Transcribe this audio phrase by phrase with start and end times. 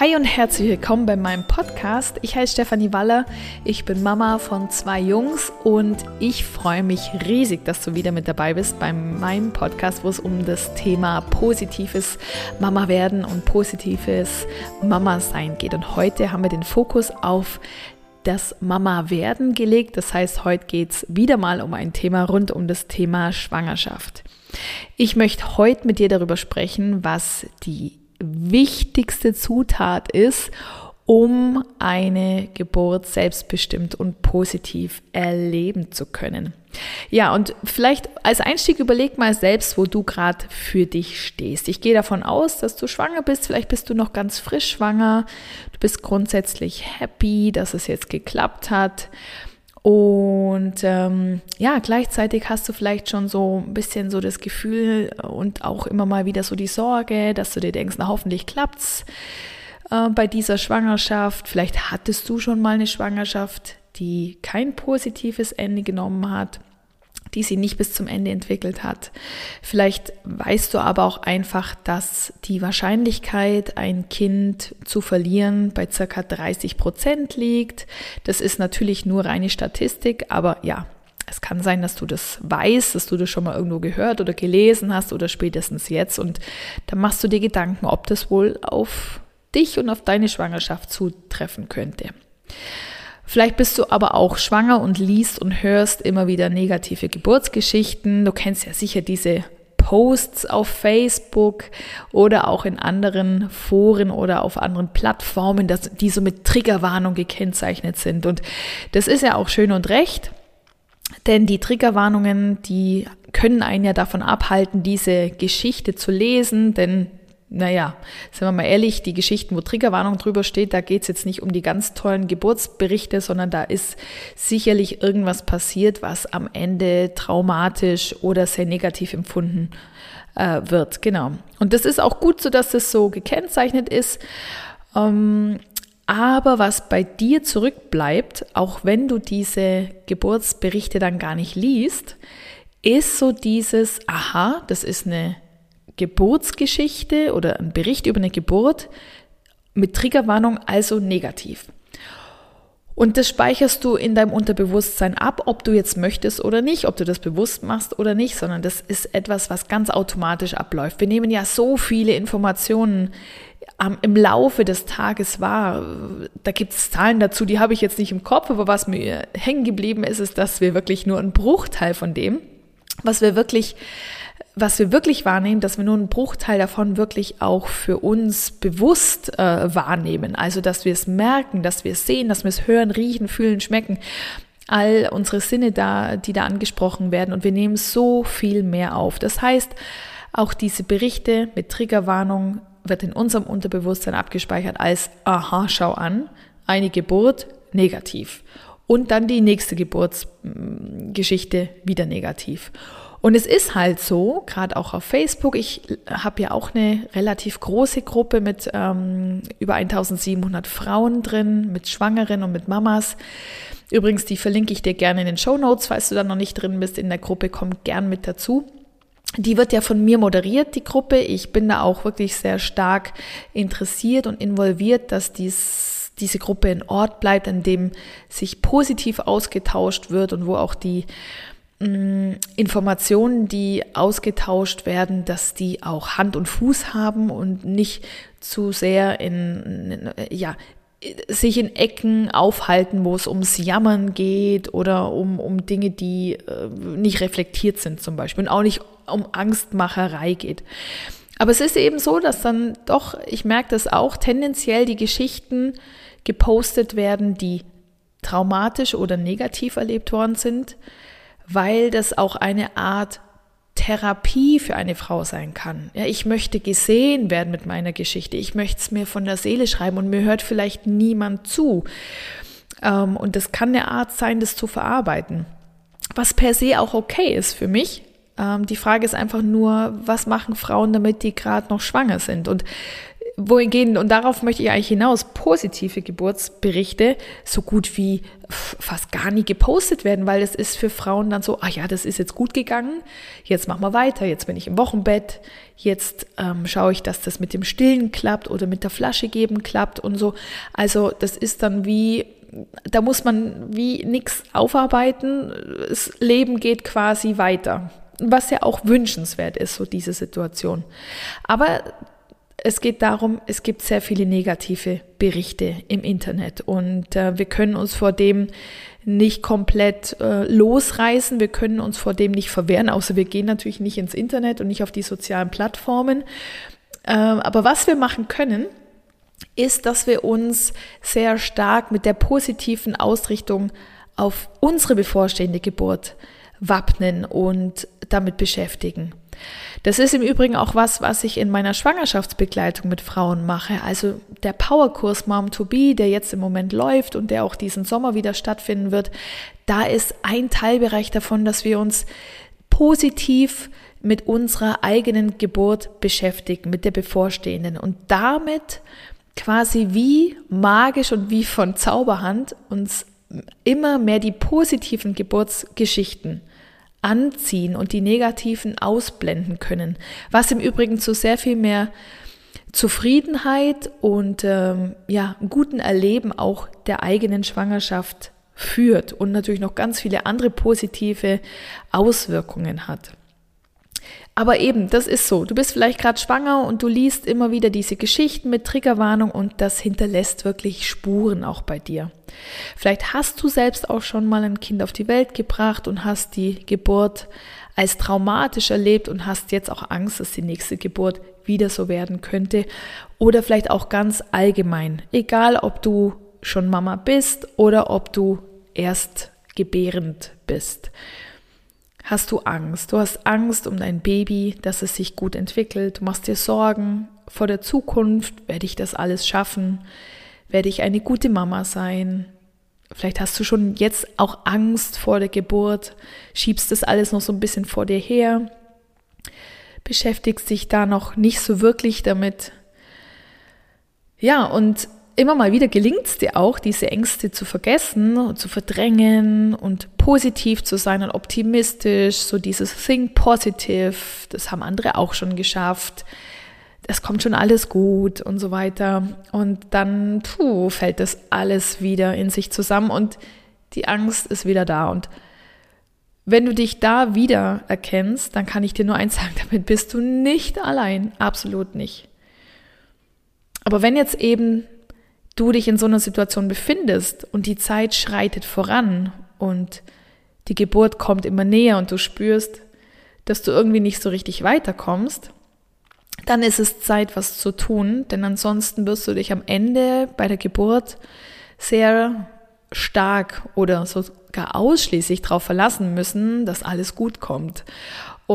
[0.00, 2.18] Hi und herzlich willkommen bei meinem Podcast.
[2.22, 3.26] Ich heiße Stefanie Waller,
[3.62, 8.26] ich bin Mama von zwei Jungs und ich freue mich riesig, dass du wieder mit
[8.26, 12.18] dabei bist bei meinem Podcast, wo es um das Thema positives
[12.58, 14.46] Mama werden und positives
[14.82, 15.74] Mama sein geht.
[15.74, 17.60] Und heute haben wir den Fokus auf
[18.24, 19.98] das Mama werden gelegt.
[19.98, 24.24] Das heißt, heute geht es wieder mal um ein Thema rund um das Thema Schwangerschaft.
[24.96, 30.50] Ich möchte heute mit dir darüber sprechen, was die wichtigste Zutat ist,
[31.04, 36.54] um eine Geburt selbstbestimmt und positiv erleben zu können.
[37.10, 41.68] Ja, und vielleicht als Einstieg überleg mal selbst, wo du gerade für dich stehst.
[41.68, 43.46] Ich gehe davon aus, dass du schwanger bist.
[43.46, 45.26] Vielleicht bist du noch ganz frisch schwanger.
[45.72, 49.08] Du bist grundsätzlich happy, dass es jetzt geklappt hat.
[49.82, 55.64] Und ähm, ja, gleichzeitig hast du vielleicht schon so ein bisschen so das Gefühl und
[55.64, 59.04] auch immer mal wieder so die Sorge, dass du dir denkst, na hoffentlich klappt's
[59.90, 61.48] äh, bei dieser Schwangerschaft.
[61.48, 66.60] Vielleicht hattest du schon mal eine Schwangerschaft, die kein positives Ende genommen hat
[67.34, 69.10] die sie nicht bis zum Ende entwickelt hat.
[69.62, 76.22] Vielleicht weißt du aber auch einfach, dass die Wahrscheinlichkeit, ein Kind zu verlieren, bei circa
[76.22, 77.86] 30 Prozent liegt.
[78.24, 80.86] Das ist natürlich nur reine Statistik, aber ja,
[81.26, 84.34] es kann sein, dass du das weißt, dass du das schon mal irgendwo gehört oder
[84.34, 86.40] gelesen hast oder spätestens jetzt und
[86.86, 89.20] dann machst du dir Gedanken, ob das wohl auf
[89.54, 92.10] dich und auf deine Schwangerschaft zutreffen könnte.
[93.24, 98.24] Vielleicht bist du aber auch schwanger und liest und hörst immer wieder negative Geburtsgeschichten.
[98.24, 99.44] Du kennst ja sicher diese
[99.76, 101.64] Posts auf Facebook
[102.12, 105.66] oder auch in anderen Foren oder auf anderen Plattformen,
[106.00, 108.26] die so mit Triggerwarnung gekennzeichnet sind.
[108.26, 108.42] Und
[108.92, 110.30] das ist ja auch schön und recht,
[111.26, 117.08] denn die Triggerwarnungen, die können einen ja davon abhalten, diese Geschichte zu lesen, denn
[117.54, 117.94] naja,
[118.30, 121.42] sind wir mal ehrlich, die Geschichten, wo Triggerwarnung drüber steht, da geht es jetzt nicht
[121.42, 123.96] um die ganz tollen Geburtsberichte, sondern da ist
[124.34, 129.70] sicherlich irgendwas passiert, was am Ende traumatisch oder sehr negativ empfunden
[130.34, 131.02] äh, wird.
[131.02, 131.32] Genau.
[131.58, 134.18] Und das ist auch gut so, dass das so gekennzeichnet ist.
[134.96, 135.60] Ähm,
[136.06, 142.16] aber was bei dir zurückbleibt, auch wenn du diese Geburtsberichte dann gar nicht liest,
[142.80, 145.36] ist so dieses, aha, das ist eine
[146.02, 148.88] Geburtsgeschichte oder ein Bericht über eine Geburt
[149.72, 151.66] mit Triggerwarnung also negativ.
[152.96, 156.96] Und das speicherst du in deinem Unterbewusstsein ab, ob du jetzt möchtest oder nicht, ob
[156.96, 160.98] du das bewusst machst oder nicht, sondern das ist etwas, was ganz automatisch abläuft.
[160.98, 163.12] Wir nehmen ja so viele Informationen
[164.02, 165.86] im Laufe des Tages wahr.
[166.42, 169.28] Da gibt es Zahlen dazu, die habe ich jetzt nicht im Kopf, aber was mir
[169.34, 172.40] hängen geblieben ist, ist, dass wir wirklich nur einen Bruchteil von dem,
[173.04, 173.76] was wir wirklich
[174.54, 179.38] was wir wirklich wahrnehmen, dass wir nur einen Bruchteil davon wirklich auch für uns bewusst
[179.38, 180.34] äh, wahrnehmen.
[180.34, 183.60] Also, dass wir es merken, dass wir es sehen, dass wir es hören, riechen, fühlen,
[183.60, 183.98] schmecken.
[184.68, 189.18] All unsere Sinne da, die da angesprochen werden und wir nehmen so viel mehr auf.
[189.18, 189.70] Das heißt,
[190.32, 196.28] auch diese Berichte mit Triggerwarnung wird in unserem Unterbewusstsein abgespeichert als, aha, schau an,
[196.66, 198.42] eine Geburt negativ.
[198.86, 202.72] Und dann die nächste Geburtsgeschichte wieder negativ.
[203.22, 207.60] Und es ist halt so, gerade auch auf Facebook, ich habe ja auch eine relativ
[207.60, 213.16] große Gruppe mit ähm, über 1700 Frauen drin, mit Schwangeren und mit Mamas.
[213.92, 216.54] Übrigens, die verlinke ich dir gerne in den Show Notes, falls du da noch nicht
[216.54, 218.66] drin bist in der Gruppe, komm gern mit dazu.
[219.36, 221.18] Die wird ja von mir moderiert, die Gruppe.
[221.18, 223.12] Ich bin da auch wirklich sehr stark
[223.52, 227.92] interessiert und involviert, dass dies, diese Gruppe ein Ort bleibt, an dem
[228.28, 231.06] sich positiv ausgetauscht wird und wo auch die
[232.56, 238.04] Informationen, die ausgetauscht werden, dass die auch Hand und Fuß haben und nicht
[238.40, 240.56] zu sehr in, ja,
[241.28, 246.68] sich in Ecken aufhalten, wo es ums Jammern geht oder um, um Dinge, die äh,
[246.68, 250.62] nicht reflektiert sind zum Beispiel und auch nicht um Angstmacherei geht.
[251.38, 255.72] Aber es ist eben so, dass dann doch, ich merke das auch, tendenziell die Geschichten
[256.22, 257.62] gepostet werden, die
[258.22, 260.76] traumatisch oder negativ erlebt worden sind,
[261.48, 263.20] weil das auch eine Art
[263.74, 265.90] Therapie für eine Frau sein kann.
[265.94, 268.36] Ja, ich möchte gesehen werden mit meiner Geschichte.
[268.36, 271.84] Ich möchte es mir von der Seele schreiben und mir hört vielleicht niemand zu.
[272.82, 275.46] Ähm, und das kann eine Art sein, das zu verarbeiten.
[276.14, 278.02] Was per se auch okay ist für mich.
[278.38, 282.48] Ähm, die Frage ist einfach nur, was machen Frauen damit, die gerade noch schwanger sind?
[282.48, 282.64] Und
[283.36, 289.44] wohingehend, und darauf möchte ich eigentlich hinaus, positive Geburtsberichte so gut wie fast gar nie
[289.44, 292.52] gepostet werden, weil es ist für Frauen dann so, ach ja, das ist jetzt gut
[292.52, 293.02] gegangen,
[293.44, 295.40] jetzt machen wir weiter, jetzt bin ich im Wochenbett,
[295.76, 299.62] jetzt ähm, schaue ich, dass das mit dem Stillen klappt oder mit der Flasche geben
[299.62, 300.34] klappt und so.
[300.74, 302.26] Also das ist dann wie,
[302.90, 305.52] da muss man wie nichts aufarbeiten,
[305.88, 307.90] das Leben geht quasi weiter
[308.24, 310.84] was ja auch wünschenswert ist, so diese Situation.
[311.42, 311.82] Aber
[312.64, 317.74] es geht darum, es gibt sehr viele negative Berichte im Internet und äh, wir können
[317.74, 318.48] uns vor dem
[319.04, 323.80] nicht komplett äh, losreißen, wir können uns vor dem nicht verwehren, außer wir gehen natürlich
[323.80, 326.22] nicht ins Internet und nicht auf die sozialen Plattformen.
[327.02, 328.66] Äh, aber was wir machen können,
[329.56, 333.72] ist, dass wir uns sehr stark mit der positiven Ausrichtung
[334.14, 336.14] auf unsere bevorstehende Geburt
[336.60, 339.14] wappnen und damit beschäftigen.
[339.82, 343.82] Das ist im Übrigen auch was, was ich in meiner Schwangerschaftsbegleitung mit Frauen mache.
[343.84, 347.84] Also der Powerkurs Mom to Be, der jetzt im Moment läuft und der auch diesen
[347.84, 349.10] Sommer wieder stattfinden wird,
[349.66, 352.06] da ist ein Teilbereich davon, dass wir uns
[352.70, 358.80] positiv mit unserer eigenen Geburt beschäftigen, mit der bevorstehenden und damit
[359.36, 363.06] quasi wie magisch und wie von Zauberhand uns
[363.64, 366.42] immer mehr die positiven Geburtsgeschichten
[367.02, 369.96] anziehen und die negativen ausblenden können,
[370.30, 371.88] was im Übrigen zu sehr viel mehr
[372.72, 380.00] Zufriedenheit und ähm, ja, guten Erleben auch der eigenen Schwangerschaft führt und natürlich noch ganz
[380.00, 381.40] viele andere positive
[381.90, 383.12] Auswirkungen hat.
[384.34, 385.44] Aber eben, das ist so.
[385.44, 389.54] Du bist vielleicht gerade schwanger und du liest immer wieder diese Geschichten mit Triggerwarnung und
[389.58, 392.10] das hinterlässt wirklich Spuren auch bei dir.
[392.74, 396.36] Vielleicht hast du selbst auch schon mal ein Kind auf die Welt gebracht und hast
[396.36, 397.28] die Geburt
[397.76, 402.22] als traumatisch erlebt und hast jetzt auch Angst, dass die nächste Geburt wieder so werden
[402.22, 402.64] könnte.
[403.18, 405.02] Oder vielleicht auch ganz allgemein.
[405.12, 408.38] Egal, ob du schon Mama bist oder ob du
[408.72, 410.90] erst gebärend bist
[412.02, 412.92] hast du Angst.
[412.92, 416.00] Du hast Angst um dein Baby, dass es sich gut entwickelt.
[416.00, 418.48] Du machst dir Sorgen vor der Zukunft.
[418.48, 419.80] Werde ich das alles schaffen?
[420.48, 422.26] Werde ich eine gute Mama sein?
[422.94, 425.96] Vielleicht hast du schon jetzt auch Angst vor der Geburt,
[426.34, 428.50] schiebst das alles noch so ein bisschen vor dir her,
[429.84, 432.52] beschäftigst dich da noch nicht so wirklich damit.
[434.18, 439.54] Ja, und immer mal wieder gelingt es dir auch, diese Ängste zu vergessen zu verdrängen
[439.54, 443.94] und positiv zu sein und optimistisch, so dieses Think Positive,
[444.30, 446.04] das haben andere auch schon geschafft.
[446.88, 449.06] Es kommt schon alles gut und so weiter.
[449.30, 453.16] Und dann puh, fällt das alles wieder in sich zusammen und
[453.74, 454.88] die Angst ist wieder da.
[454.88, 455.08] Und
[456.24, 459.94] wenn du dich da wieder erkennst, dann kann ich dir nur eins sagen, damit bist
[459.94, 462.08] du nicht allein, absolut nicht.
[463.62, 464.64] Aber wenn jetzt eben
[465.36, 469.82] du dich in so einer Situation befindest und die Zeit schreitet voran und
[470.46, 472.62] die Geburt kommt immer näher und du spürst,
[473.24, 475.30] dass du irgendwie nicht so richtig weiterkommst,
[476.26, 480.28] dann ist es Zeit, was zu tun, denn ansonsten wirst du dich am Ende bei
[480.28, 480.96] der Geburt
[481.58, 482.28] sehr
[482.70, 487.64] stark oder sogar ausschließlich darauf verlassen müssen, dass alles gut kommt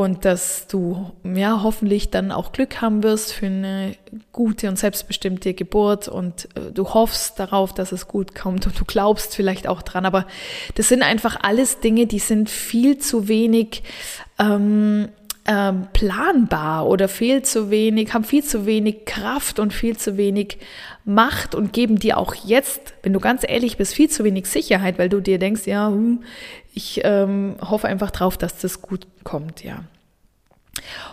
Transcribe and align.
und 0.01 0.25
dass 0.25 0.67
du 0.67 1.11
ja 1.23 1.61
hoffentlich 1.63 2.09
dann 2.09 2.31
auch 2.31 2.51
Glück 2.51 2.81
haben 2.81 3.03
wirst 3.03 3.33
für 3.33 3.47
eine 3.47 3.95
gute 4.31 4.69
und 4.69 4.77
selbstbestimmte 4.77 5.53
Geburt. 5.53 6.07
Und 6.07 6.49
äh, 6.55 6.71
du 6.73 6.93
hoffst 6.93 7.39
darauf, 7.39 7.73
dass 7.73 7.91
es 7.91 8.07
gut 8.07 8.35
kommt. 8.35 8.65
Und 8.65 8.79
du 8.79 8.85
glaubst 8.85 9.35
vielleicht 9.35 9.67
auch 9.67 9.81
dran, 9.81 10.05
aber 10.05 10.25
das 10.75 10.89
sind 10.89 11.03
einfach 11.03 11.37
alles 11.41 11.79
Dinge, 11.79 12.07
die 12.07 12.19
sind 12.19 12.49
viel 12.49 12.97
zu 12.97 13.27
wenig 13.27 13.83
ähm, 14.39 15.09
ähm, 15.47 15.87
planbar 15.93 16.87
oder 16.87 17.07
viel 17.07 17.41
zu 17.41 17.71
wenig, 17.71 18.13
haben 18.13 18.25
viel 18.25 18.43
zu 18.43 18.65
wenig 18.65 19.05
Kraft 19.05 19.59
und 19.59 19.73
viel 19.73 19.95
zu 19.95 20.17
wenig 20.17 20.57
Macht 21.05 21.55
und 21.55 21.71
geben 21.71 21.99
dir 21.99 22.17
auch 22.17 22.35
jetzt, 22.35 22.93
wenn 23.01 23.13
du 23.13 23.21
ganz 23.21 23.45
ehrlich 23.47 23.77
bist, 23.77 23.93
viel 23.93 24.09
zu 24.09 24.25
wenig 24.25 24.47
Sicherheit, 24.47 24.99
weil 24.99 25.07
du 25.07 25.21
dir 25.21 25.39
denkst, 25.39 25.65
ja, 25.65 25.87
hm, 25.87 26.21
ich 26.77 27.01
ähm, 27.03 27.55
hoffe 27.59 27.87
einfach 27.87 28.11
drauf, 28.11 28.37
dass 28.37 28.59
das 28.59 28.81
gut 28.81 29.07
kommt, 29.23 29.63
ja. 29.63 29.83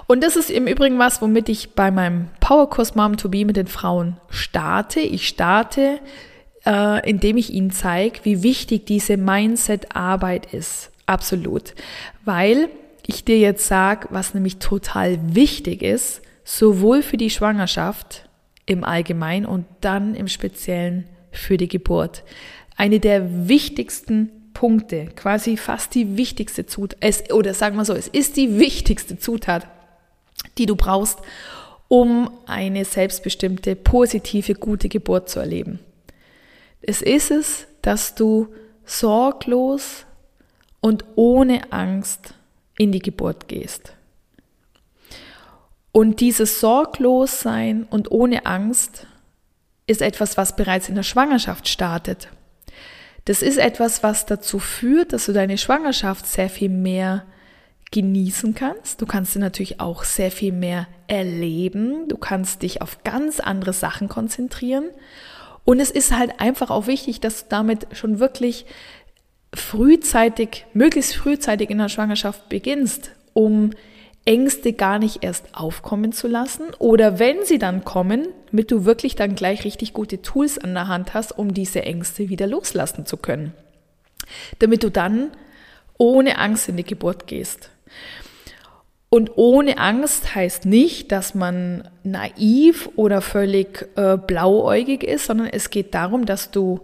Und 0.06 0.23
das 0.23 0.37
ist 0.37 0.50
im 0.50 0.66
Übrigen 0.66 0.99
was, 0.99 1.23
womit 1.23 1.49
ich 1.49 1.71
bei 1.71 1.90
meinem 1.90 2.28
Powerkurs 2.38 2.94
Mom 2.94 3.16
to 3.16 3.30
Be 3.30 3.47
mit 3.47 3.56
den 3.56 3.66
Frauen 3.66 4.18
starte. 4.28 5.00
Ich 5.00 5.26
starte, 5.26 5.99
äh, 6.66 7.09
indem 7.09 7.38
ich 7.38 7.50
ihnen 7.50 7.71
zeige, 7.71 8.21
wie 8.25 8.42
wichtig 8.42 8.85
diese 8.85 9.16
Mindset-Arbeit 9.16 10.52
ist. 10.52 10.90
Absolut. 11.06 11.75
Weil 12.25 12.68
ich 13.06 13.25
dir 13.25 13.38
jetzt 13.38 13.66
sage, 13.66 14.09
was 14.11 14.35
nämlich 14.35 14.59
total 14.59 15.18
wichtig 15.35 15.83
ist, 15.83 16.21
sowohl 16.44 17.02
für 17.02 17.16
die 17.16 17.30
Schwangerschaft 17.30 18.28
im 18.66 18.85
Allgemeinen 18.85 19.47
und 19.47 19.64
dann 19.80 20.14
im 20.14 20.28
Speziellen 20.28 21.09
für 21.33 21.56
die 21.56 21.68
Geburt. 21.68 22.23
Eine 22.76 23.00
der 23.00 23.49
wichtigsten 23.49 24.30
Punkte, 24.54 25.08
quasi 25.16 25.56
fast 25.56 25.94
die 25.94 26.16
wichtigste 26.16 26.64
Zutat, 26.64 26.96
es, 27.00 27.30
oder 27.30 27.52
sagen 27.52 27.76
wir 27.76 27.84
so, 27.84 27.92
es 27.92 28.08
ist 28.08 28.37
die 28.37 28.58
wichtigste 28.58 29.18
Zutat, 29.18 29.66
die 30.56 30.66
du 30.66 30.76
brauchst, 30.76 31.18
um 31.88 32.30
eine 32.46 32.84
selbstbestimmte, 32.84 33.76
positive, 33.76 34.54
gute 34.54 34.88
Geburt 34.88 35.28
zu 35.28 35.40
erleben. 35.40 35.80
Es 36.80 37.02
ist 37.02 37.30
es, 37.30 37.66
dass 37.82 38.14
du 38.14 38.49
sorglos 38.87 40.06
und 40.80 41.04
ohne 41.16 41.73
Angst 41.73 42.34
in 42.78 42.92
die 42.92 43.00
Geburt 43.00 43.49
gehst. 43.49 43.92
Und 45.92 46.20
dieses 46.20 46.61
Sorglossein 46.61 47.84
und 47.84 48.11
ohne 48.11 48.46
Angst 48.46 49.06
ist 49.87 50.02
etwas, 50.02 50.37
was 50.37 50.56
bereits 50.56 50.88
in 50.88 50.94
der 50.94 51.02
Schwangerschaft 51.02 51.68
startet. 51.68 52.28
Das 53.25 53.43
ist 53.43 53.57
etwas, 53.57 54.02
was 54.02 54.26
dazu 54.26 54.59
führt, 54.59 55.12
dass 55.12 55.26
du 55.26 55.33
deine 55.33 55.57
Schwangerschaft 55.57 56.26
sehr 56.26 56.50
viel 56.50 56.69
mehr 56.69 57.25
genießen 57.90 58.54
kannst. 58.54 59.00
Du 59.00 59.07
kannst 59.07 59.35
dir 59.35 59.38
natürlich 59.38 59.81
auch 59.81 60.04
sehr 60.04 60.31
viel 60.31 60.52
mehr 60.52 60.88
erleben. 61.07 62.09
Du 62.09 62.16
kannst 62.16 62.62
dich 62.62 62.83
auf 62.83 63.02
ganz 63.04 63.40
andere 63.40 63.73
Sachen 63.73 64.09
konzentrieren. 64.09 64.90
Und 65.64 65.81
es 65.81 65.90
ist 65.90 66.16
halt 66.16 66.40
einfach 66.40 66.71
auch 66.71 66.87
wichtig, 66.87 67.21
dass 67.21 67.45
du 67.45 67.50
damit 67.50 67.87
schon 67.93 68.19
wirklich 68.19 68.66
frühzeitig, 69.54 70.66
möglichst 70.75 71.14
frühzeitig 71.14 71.71
in 71.71 71.78
der 71.78 71.88
Schwangerschaft 71.88 72.49
beginnst, 72.49 73.12
um 73.33 73.71
Ängste 74.26 74.73
gar 74.73 74.99
nicht 74.99 75.23
erst 75.23 75.54
aufkommen 75.54 76.12
zu 76.12 76.28
lassen 76.28 76.64
oder 76.78 77.19
wenn 77.19 77.45
sie 77.45 77.59
dann 77.59 77.85
kommen, 77.85 78.28
damit 78.50 78.71
du 78.71 78.85
wirklich 78.85 79.16
dann 79.16 79.35
gleich 79.35 79.64
richtig 79.64 79.93
gute 79.93 80.23
Tools 80.23 80.59
an 80.59 80.73
der 80.75 80.88
Hand 80.88 81.12
hast, 81.12 81.37
um 81.38 81.52
diese 81.52 81.83
Ängste 81.83 82.31
wieder 82.31 82.47
loslassen 82.47 83.04
zu 83.04 83.19
können. 83.19 83.52
Damit 84.61 84.83
du 84.83 84.90
dann 84.90 85.31
ohne 85.99 86.38
Angst 86.38 86.69
in 86.69 86.76
die 86.76 86.85
Geburt 86.85 87.26
gehst. 87.26 87.71
Und 89.11 89.33
ohne 89.37 89.78
Angst 89.78 90.35
heißt 90.35 90.64
nicht, 90.64 91.12
dass 91.12 91.35
man 91.35 91.88
naiv 92.02 92.88
oder 92.97 93.21
völlig 93.21 93.88
äh, 93.95 94.16
blauäugig 94.16 95.04
ist, 95.04 95.26
sondern 95.26 95.47
es 95.47 95.71
geht 95.71 95.95
darum, 95.95 96.25
dass 96.26 96.50
du 96.50 96.81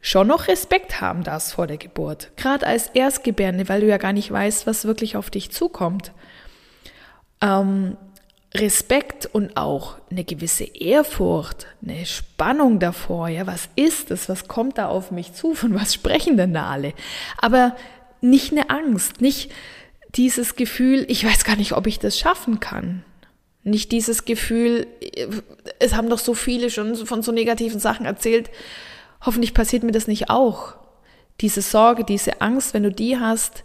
schon 0.00 0.28
noch 0.28 0.48
Respekt 0.48 1.00
haben 1.00 1.24
darfst 1.24 1.54
vor 1.54 1.66
der 1.66 1.78
Geburt. 1.78 2.30
Gerade 2.36 2.66
als 2.66 2.88
Erstgebärende, 2.88 3.68
weil 3.68 3.80
du 3.80 3.88
ja 3.88 3.96
gar 3.96 4.12
nicht 4.12 4.30
weißt, 4.30 4.66
was 4.66 4.84
wirklich 4.84 5.16
auf 5.16 5.30
dich 5.30 5.50
zukommt. 5.50 6.12
Ähm, 7.42 7.96
Respekt 8.54 9.26
und 9.32 9.56
auch 9.56 9.96
eine 10.10 10.24
gewisse 10.24 10.64
Ehrfurcht, 10.64 11.66
eine 11.82 12.04
Spannung 12.04 12.78
davor. 12.78 13.28
Ja, 13.28 13.46
was 13.46 13.68
ist 13.76 14.10
es? 14.10 14.28
Was 14.28 14.46
kommt 14.46 14.76
da 14.76 14.88
auf 14.88 15.10
mich 15.10 15.32
zu? 15.32 15.54
Von 15.54 15.74
was 15.74 15.94
sprechen 15.94 16.36
denn 16.36 16.52
da 16.52 16.66
alle? 16.66 16.92
Aber 17.38 17.74
nicht 18.20 18.52
eine 18.52 18.68
Angst, 18.68 19.20
nicht 19.20 19.50
dieses 20.14 20.54
Gefühl, 20.56 21.06
ich 21.08 21.24
weiß 21.24 21.44
gar 21.44 21.56
nicht, 21.56 21.72
ob 21.72 21.86
ich 21.86 21.98
das 21.98 22.18
schaffen 22.18 22.60
kann. 22.60 23.04
Nicht 23.64 23.90
dieses 23.92 24.24
Gefühl, 24.26 24.86
es 25.78 25.94
haben 25.94 26.10
doch 26.10 26.18
so 26.18 26.34
viele 26.34 26.68
schon 26.68 26.94
von 26.94 27.22
so 27.22 27.32
negativen 27.32 27.80
Sachen 27.80 28.04
erzählt, 28.04 28.50
hoffentlich 29.24 29.54
passiert 29.54 29.82
mir 29.82 29.92
das 29.92 30.08
nicht 30.08 30.28
auch. 30.28 30.74
Diese 31.40 31.62
Sorge, 31.62 32.04
diese 32.04 32.42
Angst, 32.42 32.74
wenn 32.74 32.82
du 32.82 32.92
die 32.92 33.18
hast, 33.18 33.64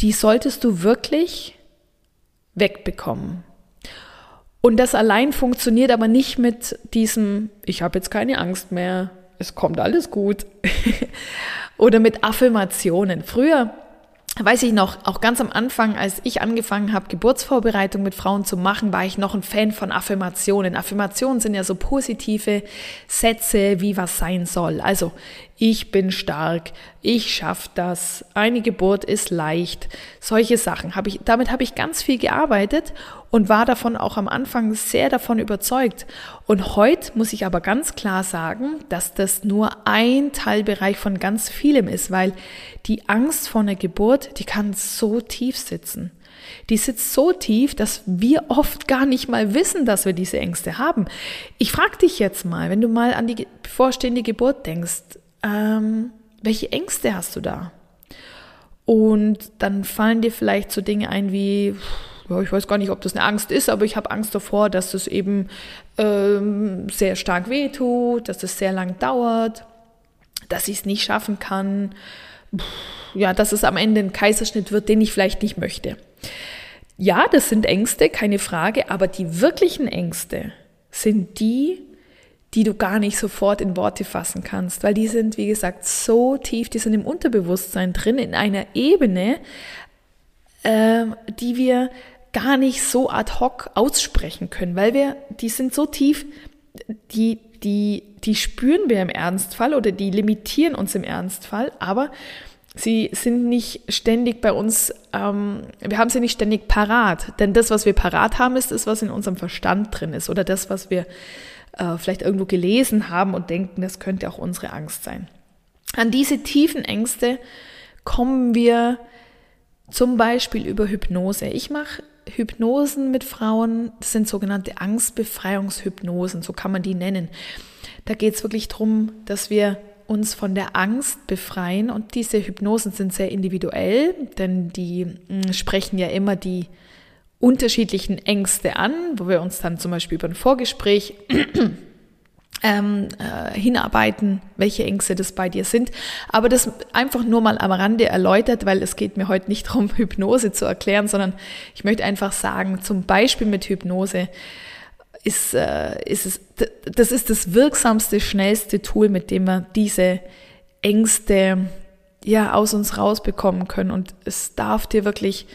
die 0.00 0.12
solltest 0.12 0.64
du 0.64 0.82
wirklich 0.82 1.56
wegbekommen. 2.54 3.44
Und 4.60 4.76
das 4.76 4.94
allein 4.94 5.32
funktioniert 5.32 5.90
aber 5.90 6.08
nicht 6.08 6.38
mit 6.38 6.78
diesem, 6.94 7.50
ich 7.64 7.82
habe 7.82 7.98
jetzt 7.98 8.10
keine 8.10 8.38
Angst 8.38 8.70
mehr, 8.70 9.10
es 9.38 9.54
kommt 9.54 9.80
alles 9.80 10.10
gut. 10.10 10.46
Oder 11.78 11.98
mit 11.98 12.22
Affirmationen. 12.22 13.22
Früher 13.24 13.74
weiß 14.40 14.62
ich 14.62 14.72
noch, 14.72 15.04
auch 15.04 15.20
ganz 15.20 15.40
am 15.40 15.50
Anfang, 15.50 15.96
als 15.96 16.20
ich 16.24 16.40
angefangen 16.40 16.94
habe, 16.94 17.08
Geburtsvorbereitung 17.08 18.02
mit 18.02 18.14
Frauen 18.14 18.46
zu 18.46 18.56
machen, 18.56 18.92
war 18.92 19.04
ich 19.04 19.18
noch 19.18 19.34
ein 19.34 19.42
Fan 19.42 19.72
von 19.72 19.92
Affirmationen. 19.92 20.74
Affirmationen 20.74 21.40
sind 21.40 21.54
ja 21.54 21.64
so 21.64 21.74
positive 21.74 22.62
Sätze, 23.08 23.80
wie 23.80 23.96
was 23.96 24.16
sein 24.16 24.46
soll. 24.46 24.80
Also, 24.80 25.12
ich 25.58 25.90
bin 25.90 26.10
stark, 26.10 26.72
ich 27.02 27.34
schaffe 27.34 27.68
das, 27.74 28.24
eine 28.32 28.62
Geburt 28.62 29.04
ist 29.04 29.30
leicht. 29.30 29.88
Solche 30.18 30.56
Sachen 30.56 30.96
habe 30.96 31.10
ich, 31.10 31.20
damit 31.24 31.52
habe 31.52 31.62
ich 31.62 31.74
ganz 31.74 32.02
viel 32.02 32.18
gearbeitet 32.18 32.94
und 33.32 33.48
war 33.48 33.64
davon 33.64 33.96
auch 33.96 34.18
am 34.18 34.28
Anfang 34.28 34.74
sehr 34.74 35.08
davon 35.08 35.38
überzeugt. 35.38 36.06
Und 36.46 36.76
heute 36.76 37.12
muss 37.16 37.32
ich 37.32 37.46
aber 37.46 37.62
ganz 37.62 37.94
klar 37.94 38.22
sagen, 38.22 38.76
dass 38.90 39.14
das 39.14 39.42
nur 39.42 39.88
ein 39.88 40.32
Teilbereich 40.32 40.98
von 40.98 41.18
ganz 41.18 41.48
vielem 41.48 41.88
ist, 41.88 42.10
weil 42.10 42.34
die 42.86 43.08
Angst 43.08 43.48
vor 43.48 43.62
einer 43.62 43.74
Geburt, 43.74 44.38
die 44.38 44.44
kann 44.44 44.74
so 44.74 45.20
tief 45.20 45.56
sitzen. 45.56 46.12
Die 46.68 46.76
sitzt 46.76 47.14
so 47.14 47.32
tief, 47.32 47.74
dass 47.74 48.02
wir 48.04 48.44
oft 48.48 48.86
gar 48.86 49.06
nicht 49.06 49.28
mal 49.28 49.54
wissen, 49.54 49.86
dass 49.86 50.04
wir 50.04 50.12
diese 50.12 50.38
Ängste 50.38 50.76
haben. 50.76 51.06
Ich 51.56 51.72
frage 51.72 51.96
dich 51.98 52.18
jetzt 52.18 52.44
mal, 52.44 52.68
wenn 52.68 52.82
du 52.82 52.88
mal 52.88 53.14
an 53.14 53.26
die 53.26 53.46
bevorstehende 53.62 54.22
Geburt 54.22 54.66
denkst, 54.66 55.18
ähm, 55.42 56.10
welche 56.42 56.70
Ängste 56.70 57.14
hast 57.14 57.34
du 57.34 57.40
da? 57.40 57.72
Und 58.84 59.38
dann 59.58 59.84
fallen 59.84 60.20
dir 60.20 60.32
vielleicht 60.32 60.70
so 60.70 60.82
Dinge 60.82 61.08
ein 61.08 61.32
wie, 61.32 61.76
ja, 62.28 62.40
ich 62.40 62.52
weiß 62.52 62.66
gar 62.68 62.78
nicht, 62.78 62.90
ob 62.90 63.00
das 63.00 63.14
eine 63.14 63.24
Angst 63.24 63.50
ist, 63.50 63.68
aber 63.68 63.84
ich 63.84 63.96
habe 63.96 64.10
Angst 64.10 64.34
davor, 64.34 64.70
dass 64.70 64.94
es 64.94 65.06
eben 65.06 65.48
ähm, 65.98 66.88
sehr 66.88 67.16
stark 67.16 67.48
wehtut, 67.48 68.28
dass 68.28 68.42
es 68.42 68.58
sehr 68.58 68.72
lang 68.72 68.98
dauert, 68.98 69.64
dass 70.48 70.68
ich 70.68 70.78
es 70.78 70.84
nicht 70.84 71.02
schaffen 71.02 71.38
kann, 71.38 71.94
ja, 73.14 73.32
dass 73.32 73.52
es 73.52 73.64
am 73.64 73.76
Ende 73.76 74.00
ein 74.00 74.12
Kaiserschnitt 74.12 74.72
wird, 74.72 74.88
den 74.88 75.00
ich 75.00 75.12
vielleicht 75.12 75.42
nicht 75.42 75.58
möchte. 75.58 75.96
Ja, 76.98 77.26
das 77.30 77.48
sind 77.48 77.66
Ängste, 77.66 78.08
keine 78.08 78.38
Frage, 78.38 78.90
aber 78.90 79.08
die 79.08 79.40
wirklichen 79.40 79.88
Ängste 79.88 80.52
sind 80.90 81.40
die, 81.40 81.80
die 82.54 82.64
du 82.64 82.74
gar 82.74 82.98
nicht 82.98 83.18
sofort 83.18 83.60
in 83.60 83.76
Worte 83.76 84.04
fassen 84.04 84.44
kannst, 84.44 84.82
weil 84.82 84.92
die 84.92 85.08
sind, 85.08 85.38
wie 85.38 85.46
gesagt, 85.46 85.86
so 85.86 86.36
tief, 86.36 86.68
die 86.68 86.78
sind 86.78 86.92
im 86.92 87.06
Unterbewusstsein 87.06 87.94
drin, 87.94 88.18
in 88.18 88.34
einer 88.34 88.66
Ebene, 88.74 89.40
äh, 90.62 91.06
die 91.40 91.56
wir 91.56 91.90
gar 92.32 92.56
nicht 92.56 92.82
so 92.82 93.10
ad 93.10 93.32
hoc 93.40 93.70
aussprechen 93.74 94.50
können, 94.50 94.76
weil 94.76 94.94
wir, 94.94 95.16
die 95.40 95.48
sind 95.48 95.74
so 95.74 95.86
tief, 95.86 96.24
die, 97.12 97.38
die, 97.62 98.02
die 98.24 98.34
spüren 98.34 98.88
wir 98.88 99.02
im 99.02 99.08
Ernstfall 99.08 99.74
oder 99.74 99.92
die 99.92 100.10
limitieren 100.10 100.74
uns 100.74 100.94
im 100.94 101.04
Ernstfall, 101.04 101.72
aber 101.78 102.10
sie 102.74 103.10
sind 103.12 103.48
nicht 103.48 103.92
ständig 103.92 104.40
bei 104.40 104.52
uns, 104.52 104.92
ähm, 105.12 105.62
wir 105.80 105.98
haben 105.98 106.10
sie 106.10 106.20
nicht 106.20 106.32
ständig 106.32 106.68
parat. 106.68 107.38
Denn 107.38 107.52
das, 107.52 107.70
was 107.70 107.84
wir 107.84 107.92
parat 107.92 108.38
haben, 108.38 108.56
ist 108.56 108.70
das, 108.70 108.86
was 108.86 109.02
in 109.02 109.10
unserem 109.10 109.36
Verstand 109.36 109.88
drin 109.90 110.14
ist 110.14 110.30
oder 110.30 110.44
das, 110.44 110.70
was 110.70 110.88
wir 110.88 111.06
äh, 111.76 111.98
vielleicht 111.98 112.22
irgendwo 112.22 112.46
gelesen 112.46 113.10
haben 113.10 113.34
und 113.34 113.50
denken, 113.50 113.82
das 113.82 113.98
könnte 113.98 114.28
auch 114.28 114.38
unsere 114.38 114.72
Angst 114.72 115.04
sein. 115.04 115.28
An 115.96 116.10
diese 116.10 116.38
tiefen 116.38 116.84
Ängste 116.84 117.38
kommen 118.04 118.54
wir 118.54 118.98
zum 119.90 120.16
Beispiel 120.16 120.66
über 120.66 120.88
Hypnose. 120.88 121.46
Ich 121.46 121.68
mache 121.68 122.02
Hypnosen 122.30 123.10
mit 123.10 123.24
Frauen, 123.24 123.92
das 124.00 124.12
sind 124.12 124.28
sogenannte 124.28 124.78
Angstbefreiungshypnosen, 124.78 126.42
so 126.42 126.52
kann 126.52 126.72
man 126.72 126.82
die 126.82 126.94
nennen. 126.94 127.28
Da 128.04 128.14
geht 128.14 128.34
es 128.34 128.42
wirklich 128.42 128.68
darum, 128.68 129.12
dass 129.24 129.50
wir 129.50 129.78
uns 130.06 130.34
von 130.34 130.54
der 130.54 130.76
Angst 130.76 131.26
befreien 131.26 131.90
und 131.90 132.14
diese 132.14 132.44
Hypnosen 132.44 132.92
sind 132.92 133.12
sehr 133.12 133.30
individuell, 133.30 134.14
denn 134.38 134.70
die 134.72 135.06
mm, 135.06 135.52
sprechen 135.52 135.98
ja 135.98 136.08
immer 136.08 136.36
die 136.36 136.66
unterschiedlichen 137.38 138.18
Ängste 138.18 138.76
an, 138.76 138.92
wo 139.16 139.28
wir 139.28 139.40
uns 139.40 139.60
dann 139.60 139.78
zum 139.78 139.90
Beispiel 139.90 140.16
über 140.16 140.28
ein 140.28 140.34
Vorgespräch 140.34 141.14
ähm, 142.62 143.08
äh, 143.18 143.58
hinarbeiten, 143.58 144.40
welche 144.56 144.84
Ängste 144.84 145.14
das 145.14 145.32
bei 145.32 145.48
dir 145.48 145.64
sind. 145.64 145.90
Aber 146.28 146.48
das 146.48 146.70
einfach 146.92 147.24
nur 147.24 147.40
mal 147.40 147.58
am 147.58 147.72
Rande 147.72 148.06
erläutert, 148.06 148.64
weil 148.64 148.82
es 148.82 148.96
geht 148.96 149.16
mir 149.16 149.28
heute 149.28 149.48
nicht 149.48 149.68
darum, 149.68 149.90
Hypnose 149.96 150.52
zu 150.52 150.64
erklären, 150.64 151.08
sondern 151.08 151.34
ich 151.74 151.84
möchte 151.84 152.04
einfach 152.04 152.32
sagen, 152.32 152.80
zum 152.82 153.02
Beispiel 153.02 153.46
mit 153.46 153.64
Hypnose 153.64 154.28
ist, 155.24 155.54
äh, 155.54 156.02
ist 156.04 156.26
es, 156.26 156.40
das 156.84 157.12
ist 157.12 157.30
das 157.30 157.52
wirksamste, 157.54 158.20
schnellste 158.20 158.82
Tool, 158.82 159.08
mit 159.08 159.30
dem 159.30 159.44
wir 159.44 159.66
diese 159.74 160.20
Ängste 160.82 161.68
ja 162.24 162.54
aus 162.54 162.74
uns 162.74 162.96
rausbekommen 162.98 163.68
können. 163.68 163.90
Und 163.90 164.14
es 164.24 164.54
darf 164.54 164.86
dir 164.86 165.04
wirklich 165.04 165.46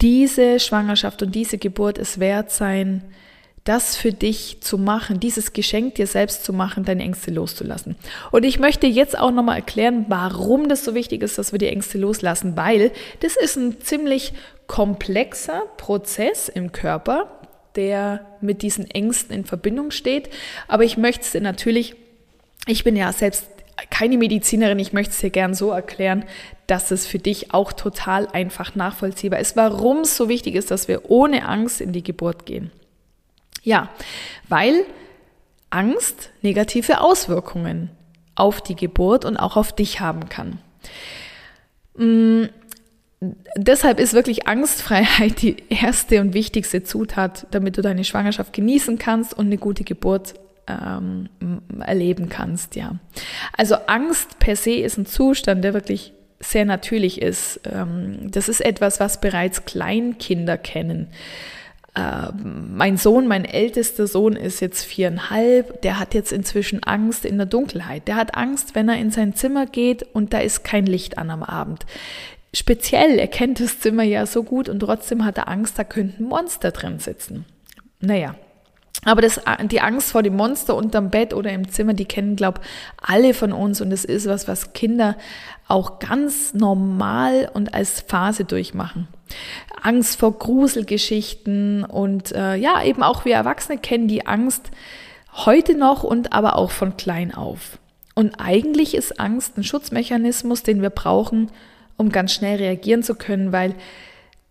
diese 0.00 0.60
Schwangerschaft 0.60 1.22
und 1.22 1.34
diese 1.34 1.58
Geburt 1.58 1.98
es 1.98 2.20
wert 2.20 2.50
sein, 2.50 3.04
das 3.70 3.94
für 3.94 4.12
dich 4.12 4.60
zu 4.62 4.78
machen, 4.78 5.20
dieses 5.20 5.52
Geschenk 5.52 5.94
dir 5.94 6.08
selbst 6.08 6.42
zu 6.44 6.52
machen, 6.52 6.84
deine 6.84 7.04
Ängste 7.04 7.30
loszulassen. 7.30 7.94
Und 8.32 8.42
ich 8.42 8.58
möchte 8.58 8.88
jetzt 8.88 9.16
auch 9.16 9.30
nochmal 9.30 9.58
erklären, 9.58 10.06
warum 10.08 10.68
das 10.68 10.84
so 10.84 10.96
wichtig 10.96 11.22
ist, 11.22 11.38
dass 11.38 11.52
wir 11.52 11.60
die 11.60 11.68
Ängste 11.68 11.96
loslassen, 11.96 12.56
weil 12.56 12.90
das 13.20 13.36
ist 13.36 13.54
ein 13.54 13.80
ziemlich 13.80 14.32
komplexer 14.66 15.62
Prozess 15.76 16.48
im 16.48 16.72
Körper, 16.72 17.30
der 17.76 18.26
mit 18.40 18.62
diesen 18.62 18.90
Ängsten 18.90 19.36
in 19.36 19.44
Verbindung 19.44 19.92
steht. 19.92 20.30
Aber 20.66 20.82
ich 20.82 20.96
möchte 20.96 21.22
es 21.22 21.30
dir 21.30 21.40
natürlich, 21.40 21.94
ich 22.66 22.82
bin 22.82 22.96
ja 22.96 23.12
selbst 23.12 23.46
keine 23.88 24.18
Medizinerin, 24.18 24.80
ich 24.80 24.92
möchte 24.92 25.12
es 25.12 25.20
dir 25.20 25.30
gern 25.30 25.54
so 25.54 25.70
erklären, 25.70 26.24
dass 26.66 26.90
es 26.90 27.06
für 27.06 27.20
dich 27.20 27.54
auch 27.54 27.72
total 27.72 28.26
einfach 28.26 28.74
nachvollziehbar 28.74 29.38
ist, 29.38 29.54
warum 29.54 29.98
es 29.98 30.16
so 30.16 30.28
wichtig 30.28 30.56
ist, 30.56 30.72
dass 30.72 30.88
wir 30.88 31.08
ohne 31.08 31.46
Angst 31.48 31.80
in 31.80 31.92
die 31.92 32.02
Geburt 32.02 32.46
gehen. 32.46 32.72
Ja, 33.62 33.90
weil 34.48 34.84
Angst 35.70 36.30
negative 36.42 37.00
Auswirkungen 37.00 37.90
auf 38.34 38.60
die 38.60 38.76
Geburt 38.76 39.24
und 39.24 39.36
auch 39.36 39.56
auf 39.56 39.74
dich 39.74 40.00
haben 40.00 40.28
kann. 40.28 40.58
Mm, 41.96 42.44
deshalb 43.56 44.00
ist 44.00 44.14
wirklich 44.14 44.48
Angstfreiheit 44.48 45.42
die 45.42 45.56
erste 45.68 46.20
und 46.20 46.34
wichtigste 46.34 46.82
Zutat, 46.82 47.46
damit 47.50 47.76
du 47.76 47.82
deine 47.82 48.04
Schwangerschaft 48.04 48.52
genießen 48.52 48.98
kannst 48.98 49.34
und 49.34 49.46
eine 49.46 49.58
gute 49.58 49.84
Geburt 49.84 50.34
ähm, 50.66 51.28
erleben 51.80 52.28
kannst. 52.28 52.76
Ja, 52.76 52.96
also 53.56 53.76
Angst 53.86 54.38
per 54.38 54.56
se 54.56 54.74
ist 54.74 54.98
ein 54.98 55.06
Zustand, 55.06 55.64
der 55.64 55.74
wirklich 55.74 56.12
sehr 56.40 56.64
natürlich 56.64 57.20
ist. 57.20 57.60
Ähm, 57.70 58.30
das 58.30 58.48
ist 58.48 58.60
etwas, 58.60 59.00
was 59.00 59.20
bereits 59.20 59.64
Kleinkinder 59.66 60.56
kennen. 60.56 61.08
Ähm, 61.96 62.76
mein 62.76 62.96
Sohn, 62.96 63.26
mein 63.26 63.44
ältester 63.44 64.06
Sohn 64.06 64.36
ist 64.36 64.60
jetzt 64.60 64.84
viereinhalb, 64.84 65.82
der 65.82 65.98
hat 65.98 66.14
jetzt 66.14 66.32
inzwischen 66.32 66.82
Angst 66.84 67.24
in 67.24 67.36
der 67.36 67.46
Dunkelheit. 67.46 68.06
Der 68.06 68.16
hat 68.16 68.36
Angst, 68.36 68.74
wenn 68.74 68.88
er 68.88 68.98
in 68.98 69.10
sein 69.10 69.34
Zimmer 69.34 69.66
geht 69.66 70.02
und 70.14 70.32
da 70.32 70.38
ist 70.38 70.62
kein 70.62 70.86
Licht 70.86 71.18
an 71.18 71.30
am 71.30 71.42
Abend. 71.42 71.86
Speziell, 72.54 73.18
er 73.18 73.28
kennt 73.28 73.60
das 73.60 73.80
Zimmer 73.80 74.02
ja 74.02 74.26
so 74.26 74.42
gut 74.42 74.68
und 74.68 74.80
trotzdem 74.80 75.24
hat 75.24 75.38
er 75.38 75.48
Angst, 75.48 75.78
da 75.78 75.84
könnten 75.84 76.24
Monster 76.24 76.70
drin 76.70 76.98
sitzen. 76.98 77.44
Naja, 78.00 78.34
aber 79.04 79.22
das, 79.22 79.40
die 79.70 79.80
Angst 79.80 80.12
vor 80.12 80.22
dem 80.22 80.36
Monster 80.36 80.74
unterm 80.74 81.10
Bett 81.10 81.32
oder 81.32 81.50
im 81.52 81.70
Zimmer, 81.70 81.94
die 81.94 82.04
kennen, 82.04 82.36
glaube 82.36 82.60
alle 83.00 83.32
von 83.32 83.52
uns. 83.52 83.80
Und 83.80 83.92
es 83.92 84.04
ist 84.04 84.26
was, 84.26 84.46
was 84.46 84.72
Kinder 84.74 85.16
auch 85.68 86.00
ganz 86.00 86.52
normal 86.52 87.50
und 87.54 87.72
als 87.72 88.00
Phase 88.00 88.44
durchmachen. 88.44 89.08
Angst 89.82 90.18
vor 90.18 90.38
Gruselgeschichten 90.38 91.84
und 91.84 92.32
äh, 92.32 92.56
ja, 92.56 92.82
eben 92.82 93.02
auch 93.02 93.24
wir 93.24 93.34
Erwachsene 93.34 93.78
kennen 93.78 94.08
die 94.08 94.26
Angst 94.26 94.70
heute 95.32 95.76
noch 95.76 96.02
und 96.02 96.32
aber 96.32 96.56
auch 96.56 96.70
von 96.70 96.96
klein 96.96 97.32
auf. 97.32 97.78
Und 98.14 98.34
eigentlich 98.38 98.94
ist 98.94 99.18
Angst 99.18 99.56
ein 99.56 99.64
Schutzmechanismus, 99.64 100.62
den 100.62 100.82
wir 100.82 100.90
brauchen, 100.90 101.50
um 101.96 102.10
ganz 102.10 102.34
schnell 102.34 102.56
reagieren 102.56 103.02
zu 103.02 103.14
können, 103.14 103.52
weil 103.52 103.74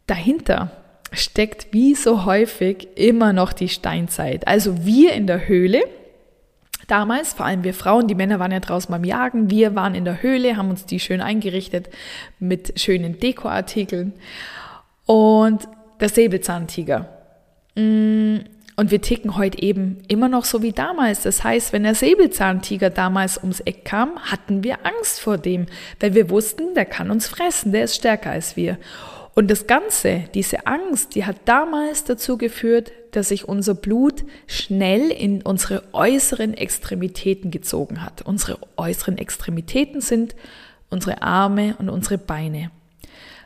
dahinter 0.08 0.72
steckt 1.12 1.68
wie 1.72 1.96
so 1.96 2.26
häufig 2.26 2.88
immer 2.96 3.34
noch 3.34 3.54
die 3.54 3.70
Steinzeit. 3.70 4.48
Also 4.48 4.86
wir 4.86 5.14
in 5.14 5.28
der 5.28 5.48
Höhle, 5.48 5.84
damals, 6.88 7.34
vor 7.34 7.46
allem 7.46 7.64
wir 7.64 7.74
Frauen, 7.74 8.08
die 8.08 8.16
Männer 8.16 8.40
waren 8.40 8.52
ja 8.52 8.60
draußen 8.60 8.92
beim 8.92 9.04
Jagen, 9.04 9.50
wir 9.50 9.76
waren 9.76 9.96
in 9.96 10.06
der 10.06 10.22
Höhle, 10.22 10.58
haben 10.58 10.70
uns 10.70 10.86
die 10.86 11.00
schön 11.00 11.22
eingerichtet 11.22 11.90
mit 12.40 12.80
schönen 12.80 13.20
Dekoartikeln 13.20 14.14
und 15.06 15.68
der 16.00 16.10
Säbelzahntiger. 16.10 17.08
Mm, 17.76 18.38
und 18.80 18.92
wir 18.92 19.02
ticken 19.02 19.36
heute 19.36 19.62
eben 19.62 19.98
immer 20.08 20.30
noch 20.30 20.46
so 20.46 20.62
wie 20.62 20.72
damals. 20.72 21.24
Das 21.24 21.44
heißt, 21.44 21.74
wenn 21.74 21.84
der 21.84 21.96
Säbelzahntiger 21.96 22.90
damals 22.90 23.38
ums 23.38 23.60
Eck 23.60 23.84
kam, 23.84 24.18
hatten 24.20 24.64
wir 24.64 24.86
Angst 24.86 25.20
vor 25.20 25.38
dem, 25.38 25.66
weil 26.00 26.16
wir 26.16 26.30
wussten, 26.30 26.76
der 26.76 26.86
kann 26.86 27.12
uns 27.12 27.28
fressen, 27.28 27.74
der 27.74 27.84
ist 27.84 27.96
stärker 27.96 28.32
als 28.32 28.56
wir. 28.56 28.78
Und 29.40 29.50
das 29.50 29.68
Ganze, 29.68 30.26
diese 30.34 30.68
Angst, 30.68 31.16
die 31.16 31.24
hat 31.24 31.38
damals 31.46 32.04
dazu 32.04 32.38
geführt, 32.38 32.92
dass 33.12 33.30
sich 33.30 33.48
unser 33.48 33.74
Blut 33.74 34.26
schnell 34.48 35.12
in 35.12 35.44
unsere 35.44 35.82
äußeren 35.94 36.56
Extremitäten 36.56 37.50
gezogen 37.50 38.04
hat. 38.04 38.22
Unsere 38.24 38.58
äußeren 38.76 39.18
Extremitäten 39.18 40.02
sind 40.02 40.36
unsere 40.90 41.22
Arme 41.22 41.78
und 41.80 41.88
unsere 41.88 42.18
Beine. 42.18 42.70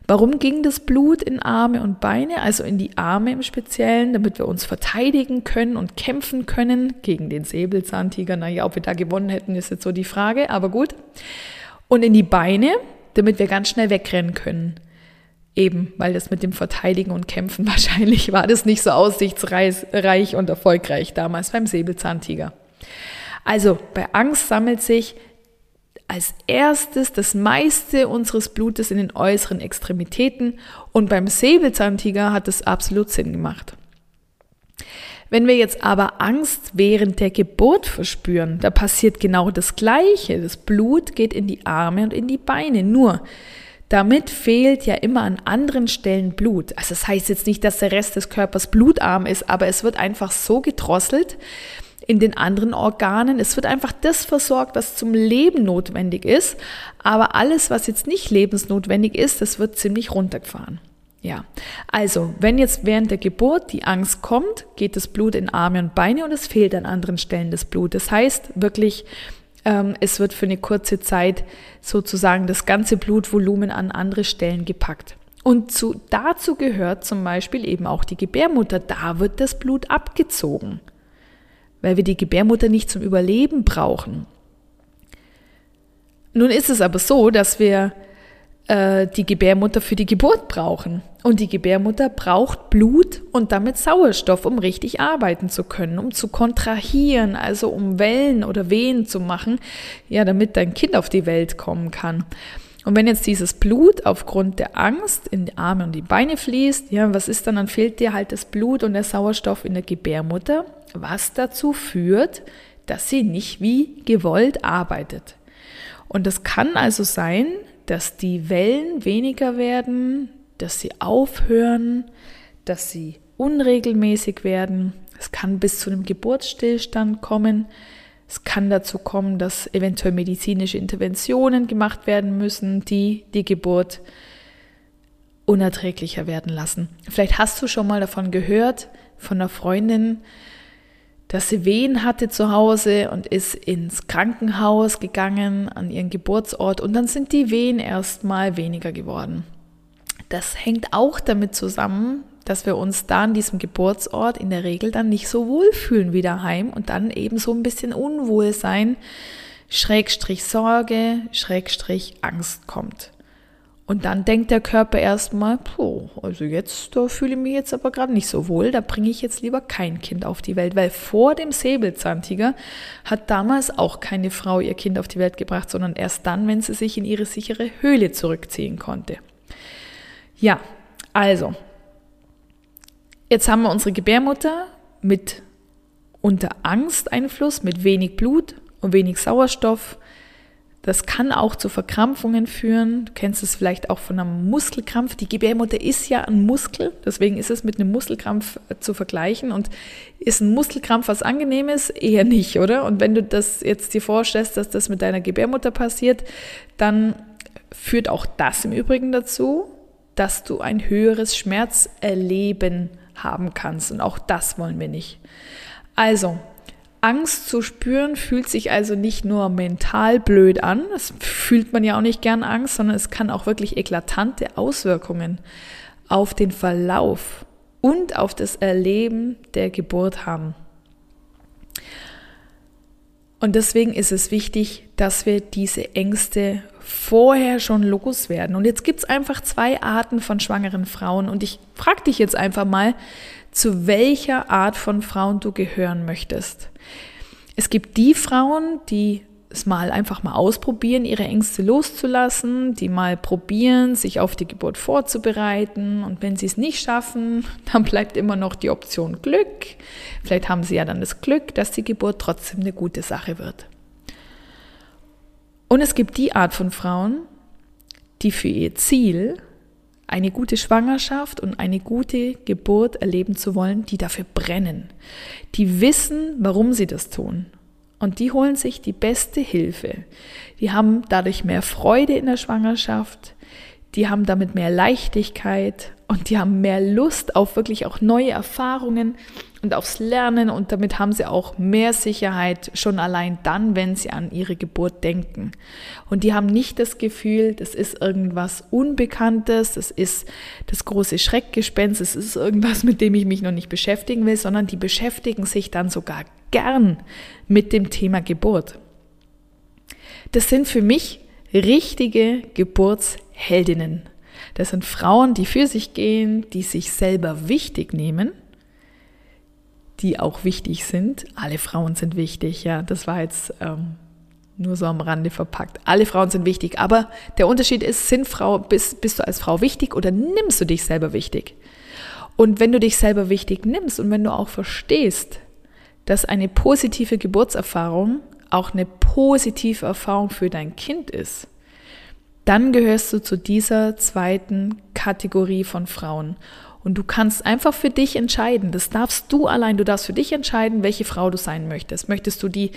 Warum 0.07 0.39
ging 0.39 0.63
das 0.63 0.79
Blut 0.79 1.21
in 1.21 1.39
Arme 1.39 1.83
und 1.83 1.99
Beine, 1.99 2.41
also 2.41 2.63
in 2.63 2.79
die 2.79 2.97
Arme 2.97 3.31
im 3.31 3.43
Speziellen, 3.43 4.13
damit 4.13 4.39
wir 4.39 4.47
uns 4.47 4.65
verteidigen 4.65 5.43
können 5.43 5.77
und 5.77 5.95
kämpfen 5.95 6.47
können 6.47 6.95
gegen 7.03 7.29
den 7.29 7.43
Säbelzahntiger? 7.43 8.35
Naja, 8.35 8.65
ob 8.65 8.73
wir 8.73 8.81
da 8.81 8.93
gewonnen 8.93 9.29
hätten, 9.29 9.53
ist 9.53 9.69
jetzt 9.69 9.83
so 9.83 9.91
die 9.91 10.05
Frage, 10.05 10.49
aber 10.49 10.69
gut. 10.69 10.95
Und 11.87 12.01
in 12.01 12.13
die 12.13 12.23
Beine, 12.23 12.71
damit 13.13 13.37
wir 13.37 13.45
ganz 13.45 13.69
schnell 13.69 13.91
wegrennen 13.91 14.33
können. 14.33 14.79
Eben, 15.55 15.93
weil 15.97 16.13
das 16.13 16.31
mit 16.31 16.41
dem 16.41 16.51
Verteidigen 16.51 17.11
und 17.11 17.27
Kämpfen 17.27 17.67
wahrscheinlich 17.67 18.31
war 18.31 18.47
das 18.47 18.65
nicht 18.65 18.81
so 18.81 18.91
aussichtsreich 18.91 20.35
und 20.35 20.49
erfolgreich 20.49 21.13
damals 21.13 21.51
beim 21.51 21.67
Säbelzahntiger. 21.67 22.53
Also 23.45 23.77
bei 23.93 24.07
Angst 24.13 24.47
sammelt 24.47 24.81
sich 24.81 25.15
als 26.07 26.33
erstes 26.47 27.13
das 27.13 27.33
meiste 27.33 28.07
unseres 28.07 28.49
Blutes 28.49 28.91
in 28.91 28.97
den 28.97 29.15
äußeren 29.15 29.61
Extremitäten 29.61 30.59
und 30.91 31.09
beim 31.09 31.27
Säbelzahntiger 31.27 32.33
hat 32.33 32.47
es 32.47 32.61
absolut 32.61 33.09
Sinn 33.09 33.31
gemacht. 33.31 33.75
Wenn 35.29 35.47
wir 35.47 35.55
jetzt 35.55 35.83
aber 35.83 36.21
Angst 36.21 36.73
während 36.73 37.19
der 37.19 37.31
Geburt 37.31 37.87
verspüren, 37.87 38.59
da 38.59 38.69
passiert 38.69 39.19
genau 39.19 39.49
das 39.49 39.75
Gleiche. 39.75 40.39
Das 40.39 40.57
Blut 40.57 41.15
geht 41.15 41.33
in 41.33 41.47
die 41.47 41.65
Arme 41.65 42.03
und 42.03 42.13
in 42.13 42.27
die 42.27 42.37
Beine. 42.37 42.83
Nur 42.83 43.21
damit 43.93 44.31
fehlt 44.31 44.87
ja 44.87 44.95
immer 44.95 45.21
an 45.21 45.37
anderen 45.45 45.87
Stellen 45.87 46.31
Blut. 46.31 46.75
Also 46.77 46.95
das 46.95 47.07
heißt 47.07 47.29
jetzt 47.29 47.45
nicht, 47.45 47.63
dass 47.63 47.77
der 47.77 47.91
Rest 47.91 48.15
des 48.15 48.29
Körpers 48.29 48.71
blutarm 48.71 49.27
ist, 49.27 49.47
aber 49.51 49.67
es 49.67 49.83
wird 49.83 49.99
einfach 49.99 50.31
so 50.31 50.61
gedrosselt 50.61 51.37
in 52.07 52.17
den 52.17 52.35
anderen 52.35 52.73
Organen. 52.73 53.39
Es 53.39 53.55
wird 53.55 53.67
einfach 53.67 53.91
das 53.91 54.25
versorgt, 54.25 54.75
was 54.75 54.95
zum 54.95 55.13
Leben 55.13 55.63
notwendig 55.63 56.25
ist. 56.25 56.57
Aber 57.03 57.35
alles, 57.35 57.69
was 57.69 57.85
jetzt 57.85 58.07
nicht 58.07 58.31
lebensnotwendig 58.31 59.15
ist, 59.15 59.41
das 59.41 59.59
wird 59.59 59.77
ziemlich 59.77 60.09
runtergefahren. 60.09 60.81
Ja, 61.21 61.45
also 61.91 62.33
wenn 62.39 62.57
jetzt 62.57 62.87
während 62.87 63.11
der 63.11 63.19
Geburt 63.19 63.73
die 63.73 63.83
Angst 63.83 64.23
kommt, 64.23 64.65
geht 64.75 64.95
das 64.95 65.07
Blut 65.07 65.35
in 65.35 65.49
Arme 65.49 65.77
und 65.77 65.93
Beine 65.93 66.25
und 66.25 66.31
es 66.31 66.47
fehlt 66.47 66.73
an 66.73 66.87
anderen 66.87 67.19
Stellen 67.19 67.51
das 67.51 67.63
Blut. 67.63 67.93
Das 67.93 68.09
heißt 68.09 68.53
wirklich, 68.55 69.05
es 69.65 70.19
wird 70.19 70.33
für 70.33 70.45
eine 70.45 70.57
kurze 70.57 70.99
Zeit 70.99 71.45
sozusagen 71.81 72.47
das 72.47 72.65
ganze 72.65 72.97
Blutvolumen 72.97 73.71
an 73.71 73.91
andere 73.91 74.25
Stellen 74.25 74.65
gepackt. 74.65 75.15
Und 75.43 75.71
zu, 75.71 76.01
dazu 76.09 76.55
gehört 76.55 77.03
zum 77.03 77.23
Beispiel 77.23 77.67
eben 77.67 77.85
auch 77.85 78.05
die 78.05 78.17
Gebärmutter. 78.17 78.79
Da 78.79 79.19
wird 79.19 79.39
das 79.39 79.59
Blut 79.59 79.89
abgezogen, 79.89 80.79
weil 81.81 81.97
wir 81.97 82.03
die 82.03 82.17
Gebärmutter 82.17 82.69
nicht 82.69 82.89
zum 82.89 83.01
Überleben 83.01 83.63
brauchen. 83.63 84.25
Nun 86.33 86.49
ist 86.49 86.69
es 86.69 86.81
aber 86.81 86.99
so, 86.99 87.29
dass 87.29 87.59
wir 87.59 87.93
äh, 88.67 89.07
die 89.07 89.25
Gebärmutter 89.25 89.81
für 89.81 89.95
die 89.95 90.05
Geburt 90.05 90.47
brauchen. 90.47 91.01
Und 91.23 91.39
die 91.39 91.47
Gebärmutter 91.47 92.09
braucht 92.09 92.69
Blut 92.69 93.21
und 93.31 93.51
damit 93.51 93.77
Sauerstoff, 93.77 94.45
um 94.45 94.59
richtig 94.59 94.99
arbeiten 94.99 95.49
zu 95.49 95.63
können, 95.63 95.97
um 95.99 96.11
zu 96.11 96.27
kontrahieren, 96.27 97.35
also 97.35 97.69
um 97.69 97.97
Wellen 97.97 98.43
oder 98.43 98.69
Wehen 98.69 99.05
zu 99.05 99.21
machen, 99.21 99.59
ja, 100.09 100.25
damit 100.25 100.57
dein 100.57 100.73
Kind 100.73 100.95
auf 100.95 101.07
die 101.07 101.25
Welt 101.25 101.57
kommen 101.57 101.91
kann. 101.91 102.25
Und 102.85 102.97
wenn 102.97 103.07
jetzt 103.07 103.25
dieses 103.25 103.53
Blut 103.53 104.05
aufgrund 104.05 104.59
der 104.59 104.77
Angst 104.77 105.27
in 105.29 105.45
die 105.45 105.57
Arme 105.57 105.85
und 105.85 105.93
die 105.93 106.01
Beine 106.01 106.35
fließt, 106.35 106.91
ja, 106.91 107.13
was 107.13 107.29
ist 107.29 107.47
dann? 107.47 107.55
Dann 107.55 107.67
fehlt 107.67 107.99
dir 107.99 108.11
halt 108.11 108.33
das 108.33 108.45
Blut 108.45 108.83
und 108.83 108.93
der 108.93 109.03
Sauerstoff 109.03 109.63
in 109.63 109.73
der 109.73 109.83
Gebärmutter, 109.83 110.65
was 110.93 111.31
dazu 111.33 111.71
führt, 111.71 112.41
dass 112.85 113.09
sie 113.09 113.23
nicht 113.23 113.61
wie 113.61 114.01
gewollt 114.03 114.65
arbeitet. 114.65 115.35
Und 116.09 116.27
das 116.27 116.43
kann 116.43 116.75
also 116.75 117.03
sein, 117.03 117.47
dass 117.85 118.17
die 118.17 118.49
Wellen 118.49 119.05
weniger 119.05 119.57
werden, 119.57 120.29
dass 120.57 120.79
sie 120.79 120.91
aufhören, 120.99 122.05
dass 122.65 122.91
sie 122.91 123.19
unregelmäßig 123.37 124.43
werden. 124.43 124.93
Es 125.19 125.31
kann 125.31 125.59
bis 125.59 125.79
zu 125.79 125.89
einem 125.89 126.03
Geburtsstillstand 126.03 127.21
kommen. 127.21 127.65
Es 128.27 128.43
kann 128.43 128.69
dazu 128.69 128.97
kommen, 128.97 129.37
dass 129.37 129.73
eventuell 129.73 130.13
medizinische 130.13 130.77
Interventionen 130.77 131.67
gemacht 131.67 132.07
werden 132.07 132.37
müssen, 132.37 132.85
die 132.85 133.25
die 133.33 133.45
Geburt 133.45 134.01
unerträglicher 135.45 136.25
werden 136.25 136.51
lassen. 136.51 136.87
Vielleicht 137.09 137.37
hast 137.37 137.61
du 137.61 137.67
schon 137.67 137.87
mal 137.87 137.99
davon 137.99 138.31
gehört, 138.31 138.87
von 139.17 139.37
einer 139.37 139.49
Freundin, 139.49 140.21
dass 141.33 141.49
sie 141.49 141.65
Wehen 141.65 142.03
hatte 142.03 142.29
zu 142.29 142.51
Hause 142.51 143.09
und 143.09 143.25
ist 143.25 143.55
ins 143.55 144.05
Krankenhaus 144.05 144.99
gegangen 144.99 145.67
an 145.67 145.89
ihren 145.89 146.11
Geburtsort 146.11 146.79
und 146.79 146.93
dann 146.93 147.07
sind 147.07 147.31
die 147.31 147.49
Wehen 147.49 147.79
erstmal 147.79 148.55
weniger 148.55 148.91
geworden. 148.91 149.43
Das 150.29 150.63
hängt 150.63 150.93
auch 150.93 151.19
damit 151.19 151.55
zusammen, 151.55 152.23
dass 152.45 152.67
wir 152.67 152.77
uns 152.77 153.07
da 153.07 153.23
an 153.23 153.33
diesem 153.33 153.57
Geburtsort 153.57 154.37
in 154.37 154.51
der 154.51 154.63
Regel 154.63 154.91
dann 154.91 155.09
nicht 155.09 155.27
so 155.27 155.47
wohlfühlen 155.47 156.13
wie 156.13 156.21
daheim 156.21 156.69
und 156.69 156.91
dann 156.91 157.09
eben 157.09 157.39
so 157.39 157.51
ein 157.51 157.63
bisschen 157.63 157.93
Unwohlsein, 157.93 158.95
Schrägstrich 159.69 160.43
Sorge, 160.43 161.15
Schrägstrich 161.31 162.13
Angst 162.21 162.67
kommt. 162.67 163.09
Und 163.85 164.05
dann 164.05 164.23
denkt 164.23 164.49
der 164.49 164.61
Körper 164.61 164.97
erstmal, 164.97 165.59
also 166.21 166.45
jetzt, 166.45 166.95
da 166.95 167.09
fühle 167.09 167.33
ich 167.33 167.37
mich 167.37 167.53
jetzt 167.53 167.73
aber 167.73 167.91
gerade 167.91 168.13
nicht 168.13 168.27
so 168.27 168.47
wohl, 168.47 168.71
da 168.71 168.79
bringe 168.79 169.09
ich 169.09 169.21
jetzt 169.21 169.41
lieber 169.41 169.59
kein 169.59 169.99
Kind 169.99 170.25
auf 170.25 170.41
die 170.41 170.55
Welt, 170.55 170.75
weil 170.75 170.89
vor 170.89 171.35
dem 171.35 171.51
Säbelzahntiger 171.51 172.55
hat 173.03 173.29
damals 173.29 173.77
auch 173.77 173.99
keine 173.99 174.31
Frau 174.31 174.61
ihr 174.61 174.73
Kind 174.73 174.97
auf 174.97 175.09
die 175.09 175.19
Welt 175.19 175.35
gebracht, 175.35 175.69
sondern 175.69 175.93
erst 175.93 176.25
dann, 176.25 176.47
wenn 176.47 176.61
sie 176.61 176.73
sich 176.73 176.97
in 176.97 177.03
ihre 177.03 177.25
sichere 177.25 177.69
Höhle 177.81 178.13
zurückziehen 178.13 178.79
konnte. 178.79 179.17
Ja, 180.37 180.61
also, 181.11 181.53
jetzt 183.29 183.49
haben 183.49 183.63
wir 183.63 183.69
unsere 183.69 183.91
Gebärmutter 183.91 184.67
mit 185.01 185.43
unter 186.21 186.49
Angsteinfluss, 186.63 187.63
mit 187.63 187.83
wenig 187.83 188.15
Blut 188.15 188.55
und 188.79 188.93
wenig 188.93 189.17
Sauerstoff, 189.17 189.97
das 190.83 191.05
kann 191.05 191.31
auch 191.31 191.55
zu 191.55 191.69
Verkrampfungen 191.69 192.45
führen. 192.45 193.05
Du 193.05 193.13
kennst 193.13 193.41
es 193.41 193.55
vielleicht 193.55 193.89
auch 193.89 193.99
von 193.99 194.19
einem 194.19 194.49
Muskelkrampf. 194.49 195.15
Die 195.15 195.29
Gebärmutter 195.29 195.79
ist 195.79 196.09
ja 196.09 196.25
ein 196.25 196.45
Muskel, 196.45 196.91
deswegen 197.05 197.37
ist 197.37 197.49
es 197.49 197.63
mit 197.63 197.79
einem 197.79 197.89
Muskelkrampf 197.91 198.59
äh, 198.67 198.75
zu 198.79 198.93
vergleichen. 198.93 199.53
Und 199.53 199.69
ist 200.19 200.41
ein 200.41 200.53
Muskelkrampf 200.53 201.07
was 201.07 201.23
Angenehmes? 201.23 201.89
Eher 201.89 202.25
nicht, 202.25 202.59
oder? 202.59 202.83
Und 202.83 202.99
wenn 202.99 203.15
du 203.15 203.23
das 203.23 203.61
jetzt 203.61 203.93
dir 203.93 204.01
vorstellst, 204.01 204.57
dass 204.57 204.69
das 204.69 204.89
mit 204.89 205.01
deiner 205.01 205.21
Gebärmutter 205.21 205.71
passiert, 205.71 206.25
dann 206.75 207.15
führt 207.71 208.09
auch 208.09 208.25
das 208.25 208.65
im 208.65 208.73
Übrigen 208.73 209.13
dazu, 209.13 209.65
dass 210.15 210.43
du 210.43 210.59
ein 210.59 210.89
höheres 210.89 211.37
Schmerzerleben 211.37 212.89
haben 213.15 213.53
kannst. 213.53 213.89
Und 213.93 214.01
auch 214.01 214.19
das 214.19 214.59
wollen 214.59 214.81
wir 214.81 214.89
nicht. 214.89 215.17
Also, 215.95 216.37
Angst 217.03 217.49
zu 217.49 217.61
spüren 217.61 218.15
fühlt 218.15 218.47
sich 218.47 218.71
also 218.71 218.95
nicht 218.95 219.25
nur 219.25 219.49
mental 219.49 220.21
blöd 220.21 220.63
an, 220.63 220.83
das 220.91 221.13
fühlt 221.19 221.73
man 221.73 221.83
ja 221.83 221.97
auch 221.97 222.01
nicht 222.01 222.21
gern 222.21 222.43
Angst, 222.43 222.75
sondern 222.75 222.95
es 222.95 223.09
kann 223.09 223.29
auch 223.29 223.45
wirklich 223.45 223.75
eklatante 223.75 224.57
Auswirkungen 224.57 225.39
auf 226.07 226.33
den 226.33 226.51
Verlauf 226.51 227.45
und 227.81 228.17
auf 228.17 228.33
das 228.33 228.55
Erleben 228.55 229.35
der 229.53 229.69
Geburt 229.69 230.25
haben. 230.25 230.55
Und 233.41 233.57
deswegen 233.57 233.93
ist 233.93 234.13
es 234.13 234.31
wichtig, 234.31 234.85
dass 234.95 235.25
wir 235.25 235.41
diese 235.41 235.95
Ängste 235.95 236.63
vorher 236.79 237.59
schon 237.59 237.83
loswerden. 237.83 238.55
Und 238.55 238.63
jetzt 238.63 238.85
gibt 238.85 238.99
es 238.99 239.05
einfach 239.05 239.41
zwei 239.41 239.81
Arten 239.81 240.21
von 240.21 240.39
schwangeren 240.39 240.85
Frauen. 240.85 241.27
Und 241.27 241.43
ich 241.43 241.59
frage 241.73 242.03
dich 242.03 242.19
jetzt 242.19 242.37
einfach 242.37 242.63
mal, 242.63 242.95
zu 243.51 243.85
welcher 243.87 244.49
Art 244.49 244.77
von 244.77 245.01
Frauen 245.01 245.41
du 245.41 245.51
gehören 245.51 246.05
möchtest. 246.05 246.69
Es 247.55 247.69
gibt 247.69 247.97
die 247.97 248.13
Frauen, 248.13 248.79
die 248.89 249.21
es 249.53 249.67
mal 249.67 249.91
einfach 249.91 250.23
mal 250.23 250.33
ausprobieren, 250.33 251.05
ihre 251.05 251.23
Ängste 251.23 251.61
loszulassen, 251.61 252.73
die 252.73 252.89
mal 252.89 253.15
probieren, 253.15 253.95
sich 253.95 254.19
auf 254.19 254.35
die 254.35 254.47
Geburt 254.47 254.79
vorzubereiten. 254.79 256.03
Und 256.03 256.23
wenn 256.23 256.35
sie 256.35 256.47
es 256.47 256.57
nicht 256.57 256.83
schaffen, 256.83 257.45
dann 257.71 257.83
bleibt 257.83 258.17
immer 258.17 258.35
noch 258.35 258.55
die 258.55 258.71
Option 258.71 259.21
Glück. 259.21 259.67
Vielleicht 260.23 260.49
haben 260.49 260.63
sie 260.63 260.75
ja 260.75 260.85
dann 260.85 260.99
das 260.99 261.21
Glück, 261.21 261.53
dass 261.53 261.71
die 261.71 261.83
Geburt 261.83 262.19
trotzdem 262.19 262.61
eine 262.61 262.73
gute 262.73 263.03
Sache 263.03 263.37
wird. 263.37 263.67
Und 265.67 265.81
es 265.81 265.95
gibt 265.95 266.17
die 266.17 266.35
Art 266.35 266.53
von 266.53 266.71
Frauen, 266.71 267.21
die 268.21 268.31
für 268.31 268.47
ihr 268.47 268.75
Ziel, 268.75 269.37
eine 270.07 270.31
gute 270.31 270.57
Schwangerschaft 270.57 271.39
und 271.39 271.59
eine 271.59 271.79
gute 271.79 272.33
Geburt 272.33 272.97
erleben 272.97 273.35
zu 273.35 273.55
wollen, 273.55 273.85
die 273.85 273.97
dafür 273.97 274.25
brennen, 274.33 274.89
die 275.55 275.81
wissen, 275.81 276.35
warum 276.39 276.73
sie 276.73 276.87
das 276.87 277.09
tun. 277.09 277.47
Und 277.99 278.19
die 278.19 278.31
holen 278.31 278.57
sich 278.57 278.81
die 278.81 278.91
beste 278.91 279.39
Hilfe. 279.39 280.03
Die 280.59 280.71
haben 280.71 281.03
dadurch 281.07 281.45
mehr 281.45 281.61
Freude 281.61 282.13
in 282.13 282.25
der 282.25 282.37
Schwangerschaft, 282.37 283.33
die 283.95 284.09
haben 284.09 284.25
damit 284.25 284.55
mehr 284.55 284.71
Leichtigkeit 284.71 285.93
und 286.07 286.29
die 286.29 286.37
haben 286.37 286.61
mehr 286.61 286.81
Lust 286.81 287.35
auf 287.35 287.55
wirklich 287.55 287.85
auch 287.85 288.01
neue 288.01 288.31
Erfahrungen 288.31 289.15
und 289.61 289.73
aufs 289.73 289.99
Lernen 289.99 290.49
und 290.49 290.71
damit 290.71 290.99
haben 290.99 291.13
sie 291.13 291.25
auch 291.25 291.57
mehr 291.57 291.93
Sicherheit 291.93 292.69
schon 292.73 292.99
allein 292.99 293.37
dann, 293.43 293.75
wenn 293.75 293.95
sie 293.95 294.09
an 294.09 294.29
ihre 294.31 294.55
Geburt 294.55 295.03
denken. 295.03 295.51
Und 296.09 296.23
die 296.23 296.33
haben 296.33 296.47
nicht 296.47 296.79
das 296.79 296.97
Gefühl, 296.97 297.53
das 297.53 297.73
ist 297.73 298.01
irgendwas 298.01 298.65
Unbekanntes, 298.69 299.73
das 299.73 299.89
ist 299.89 300.27
das 300.67 300.83
große 300.83 301.17
Schreckgespenst, 301.17 302.01
es 302.01 302.15
ist 302.15 302.35
irgendwas, 302.35 302.83
mit 302.83 302.99
dem 302.99 303.15
ich 303.15 303.25
mich 303.25 303.41
noch 303.41 303.51
nicht 303.51 303.69
beschäftigen 303.69 304.25
will, 304.25 304.37
sondern 304.37 304.67
die 304.67 304.77
beschäftigen 304.77 305.45
sich 305.45 305.71
dann 305.71 305.89
sogar 305.89 306.25
gern 306.51 306.97
mit 307.47 307.71
dem 307.71 307.89
Thema 307.89 308.21
Geburt. 308.21 308.77
Das 310.33 310.49
sind 310.49 310.67
für 310.67 310.81
mich 310.81 311.21
richtige 311.53 312.41
Geburtsheldinnen. 312.53 314.09
Das 314.53 314.69
sind 314.69 314.85
Frauen, 314.85 315.33
die 315.33 315.45
für 315.45 315.67
sich 315.67 315.93
gehen, 315.93 316.49
die 316.51 316.63
sich 316.63 316.91
selber 316.91 317.47
wichtig 317.47 317.93
nehmen, 317.93 318.31
die 319.99 320.19
auch 320.19 320.43
wichtig 320.43 320.85
sind. 320.85 321.25
Alle 321.35 321.57
Frauen 321.57 321.95
sind 321.95 322.15
wichtig, 322.15 322.63
ja, 322.63 322.81
das 322.81 323.07
war 323.07 323.21
jetzt 323.21 323.53
ähm, 323.61 323.95
nur 324.57 324.75
so 324.75 324.85
am 324.85 325.01
Rande 325.01 325.29
verpackt. 325.29 325.79
Alle 325.85 326.05
Frauen 326.05 326.29
sind 326.29 326.45
wichtig, 326.45 326.77
aber 326.77 327.09
der 327.37 327.47
Unterschied 327.47 327.81
ist, 327.81 328.07
sind 328.07 328.27
Frau, 328.27 328.59
bist, 328.59 329.01
bist 329.01 329.19
du 329.19 329.27
als 329.27 329.39
Frau 329.39 329.61
wichtig 329.61 329.95
oder 329.95 330.11
nimmst 330.11 330.61
du 330.61 330.65
dich 330.65 330.83
selber 330.83 331.13
wichtig? 331.13 331.55
Und 332.35 332.59
wenn 332.59 332.71
du 332.71 332.79
dich 332.79 332.97
selber 332.97 333.29
wichtig 333.29 333.65
nimmst 333.65 333.99
und 333.99 334.09
wenn 334.11 334.23
du 334.23 334.31
auch 334.31 334.49
verstehst, 334.49 335.39
dass 336.05 336.25
eine 336.25 336.47
positive 336.47 337.17
Geburtserfahrung 337.17 338.19
auch 338.49 338.73
eine 338.73 338.85
positive 338.85 339.85
Erfahrung 339.85 340.29
für 340.29 340.49
dein 340.49 340.75
Kind 340.75 341.09
ist, 341.09 341.47
dann 342.45 342.71
gehörst 342.73 343.13
du 343.13 343.21
zu 343.21 343.37
dieser 343.37 343.95
zweiten 343.97 344.81
Kategorie 344.93 345.63
von 345.63 345.87
Frauen. 345.87 346.35
Und 346.83 346.95
du 346.95 347.03
kannst 347.03 347.45
einfach 347.45 347.73
für 347.73 347.89
dich 347.89 348.17
entscheiden. 348.17 348.71
Das 348.71 348.89
darfst 348.89 349.31
du 349.31 349.47
allein. 349.47 349.77
Du 349.77 349.85
darfst 349.85 350.05
für 350.05 350.13
dich 350.13 350.33
entscheiden, 350.33 350.83
welche 350.83 351.05
Frau 351.05 351.29
du 351.29 351.37
sein 351.37 351.69
möchtest. 351.69 352.09
Möchtest 352.09 352.43
du 352.43 352.49
die, 352.49 352.71